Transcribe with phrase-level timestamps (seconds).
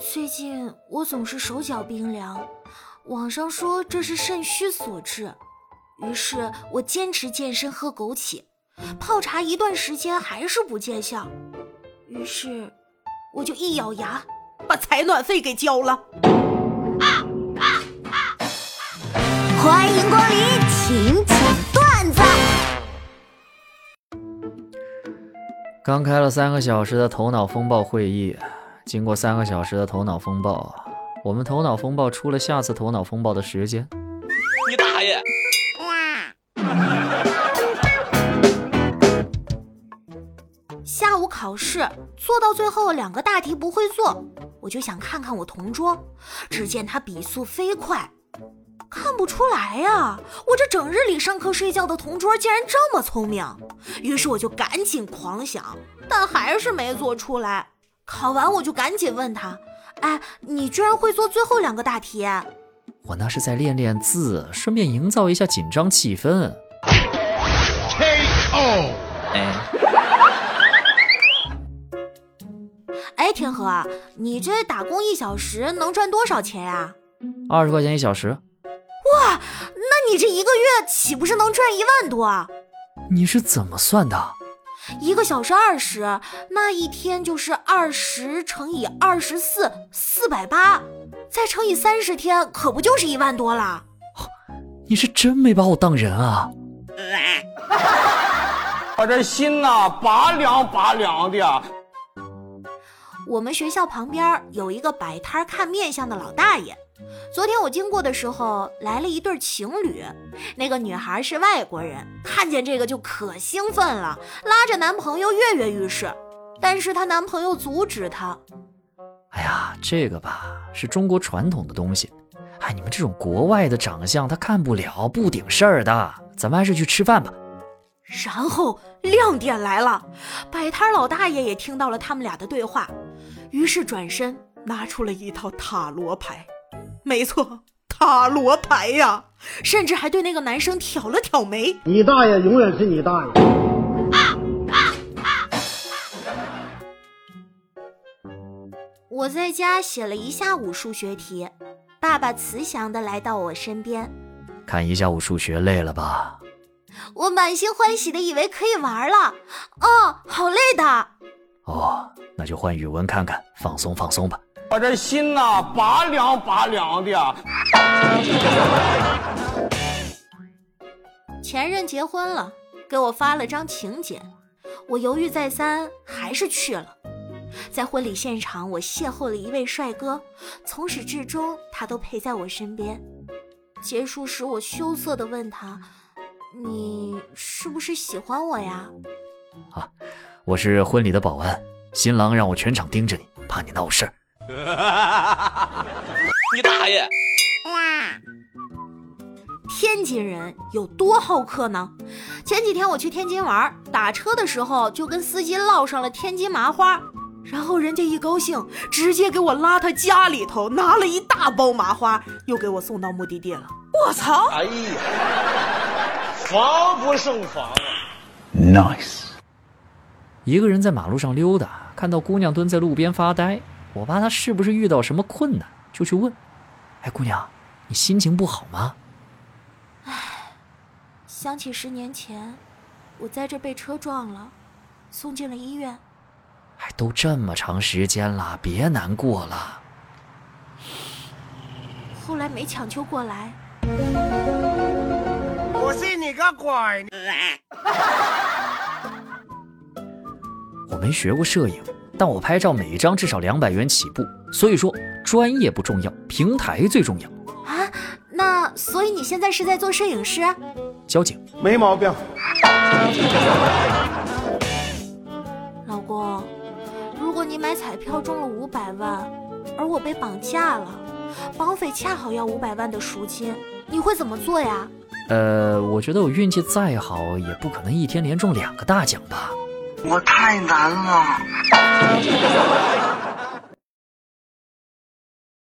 [0.00, 2.48] 最近我总是手脚冰凉，
[3.04, 5.30] 网上说这是肾虚所致，
[6.02, 8.42] 于是我坚持健身喝枸杞，
[8.98, 11.28] 泡茶一段时间还是不见效，
[12.08, 12.72] 于是
[13.34, 14.24] 我就一咬牙
[14.66, 16.02] 把采暖费给交了。
[19.62, 20.38] 欢迎光临，
[20.70, 21.36] 请讲
[21.74, 22.22] 段子。
[25.84, 28.34] 刚开了三个小时的头脑风暴会议，
[28.90, 30.74] 经过三个小时的头脑风暴，
[31.22, 33.88] 我们头脑风暴出了下次头脑风暴的时间。
[34.68, 35.22] 你大爷！
[40.84, 44.24] 下午考试做到最后两个大题不会做，
[44.60, 45.96] 我就想看看我同桌，
[46.48, 48.10] 只见他笔速飞快，
[48.90, 50.18] 看不出来呀，
[50.48, 53.46] 我这整日里上课睡觉的同桌竟然这么聪明，
[54.02, 57.68] 于是我就赶紧狂想，但还是没做出来。
[58.04, 59.58] 考完我就赶紧问他，
[60.00, 62.26] 哎，你居然会做最后两个大题？
[63.02, 66.52] 我那是在练练字，顺便营造一下紧张气氛。
[67.90, 68.90] KO！
[69.32, 69.54] 哎，
[73.16, 73.86] 哎，天河啊，
[74.16, 76.94] 你这打工一小时能赚多少钱呀？
[77.48, 79.40] 二十块钱一小时，哇
[79.74, 82.48] 那你这一个月岂不是能赚一万多啊？
[83.10, 84.32] 你是怎么算的？
[84.98, 90.82] 一个小时二十，那一天就是二十乘以二十四，四百八，
[91.30, 93.84] 再乘以三十天，可不就是一万多了？
[94.88, 96.50] 你是真没把我当人啊！
[98.98, 101.62] 我这心呐，拔凉拔凉的。
[103.26, 106.76] 我们学校旁边有一个摆摊看面相的老大爷。
[107.32, 110.04] 昨天我经过的时候，来了一对情侣，
[110.56, 116.12] 那个女孩是外国人，看见这个就可兴奋了，拉着男朋友跃跃欲试。
[116.60, 118.38] 但是她男朋友阻止她，
[119.30, 122.12] 哎呀，这个吧是中国传统的东西。
[122.60, 126.14] 哎，你们这种国外的长相他看不了，不顶事儿的。
[126.36, 127.32] 咱们还是去吃饭吧。
[128.24, 130.04] 然后亮点来了，
[130.50, 132.90] 摆摊老大爷也听到了他们俩的对话，
[133.50, 136.44] 于是转身拿出了一套塔罗牌。
[137.02, 139.24] 没错，塔罗牌呀，
[139.64, 141.76] 甚至还对那个男生挑了挑眉。
[141.84, 143.32] 你大爷永远是你大爷。
[149.08, 151.48] 我在家写了一下午数学题，
[152.00, 154.10] 爸爸慈祥的来到我身边，
[154.66, 156.38] 看一下午数学累了吧？
[157.14, 159.34] 我满心欢喜的以为可以玩了。
[159.80, 161.06] 哦，好累的。
[161.64, 164.40] 哦，那就换语文看看，放松放松吧。
[164.72, 167.34] 我这心呐，拔凉拔凉的。
[171.42, 172.52] 前任结婚了，
[172.88, 174.22] 给我发了张请柬，
[174.88, 176.86] 我犹豫再三，还是去了。
[177.72, 180.22] 在婚礼现场，我邂逅了一位帅哥，
[180.64, 183.02] 从始至终他都陪在我身边。
[183.82, 185.80] 结束时，我羞涩地问他
[186.62, 188.88] ：“你是不是喜欢我呀？”
[189.74, 189.88] 啊，
[190.44, 191.60] 我是婚礼的保安，
[191.92, 194.14] 新郎让我全场盯着你，怕你闹事儿。
[196.56, 197.08] 你大爷！
[197.66, 197.70] 哇
[199.68, 201.88] 天津人有多好客呢？
[202.44, 207.00] 前几天我去天津玩，打车的时候就跟司机唠上了天津麻花，
[207.44, 213.62] 然后人家一高兴，直接给我拉他家里头，拿了一大包麻花，又给我送到目的地了。
[214.06, 214.48] 我操！
[214.48, 214.70] 哎呀，
[216.46, 217.74] 防不胜防啊
[218.54, 219.26] ！Nice！
[220.44, 223.60] 一个人在马路上溜达，看到姑娘蹲在路边发呆，
[223.92, 226.32] 我怕他是不是遇到什么困难，就去问
[227.02, 227.48] ：“哎，姑娘，
[227.88, 228.94] 你心情不好吗？”
[230.06, 230.12] 唉
[231.26, 232.54] 想起十年前，
[233.18, 234.48] 我在这被车撞了，
[235.10, 235.98] 送进了医院。
[236.78, 239.80] 哎，都这么长时间了，别难过了。
[242.26, 243.52] 后来没抢救过来，
[245.74, 246.70] 我信你个鬼！
[250.88, 251.82] 我没学过摄影，
[252.20, 254.94] 但我拍照每一张至少两百元起步，所以说
[255.24, 257.26] 专业不重要，平台最重要。
[257.64, 257.90] 啊，
[258.30, 260.42] 那所以你现在是在做摄影师？
[261.06, 262.12] 交警，没毛病。
[265.86, 266.42] 老公，
[267.18, 269.26] 如果你买彩票中了五百万，
[269.78, 270.90] 而我被绑架了，
[271.56, 273.54] 绑匪恰好要五百万的赎金，
[273.86, 274.86] 你会怎么做呀？
[275.30, 279.52] 呃，我觉得我运气再好，也不可能一天连中两个大奖吧。
[280.04, 281.24] 我太难了。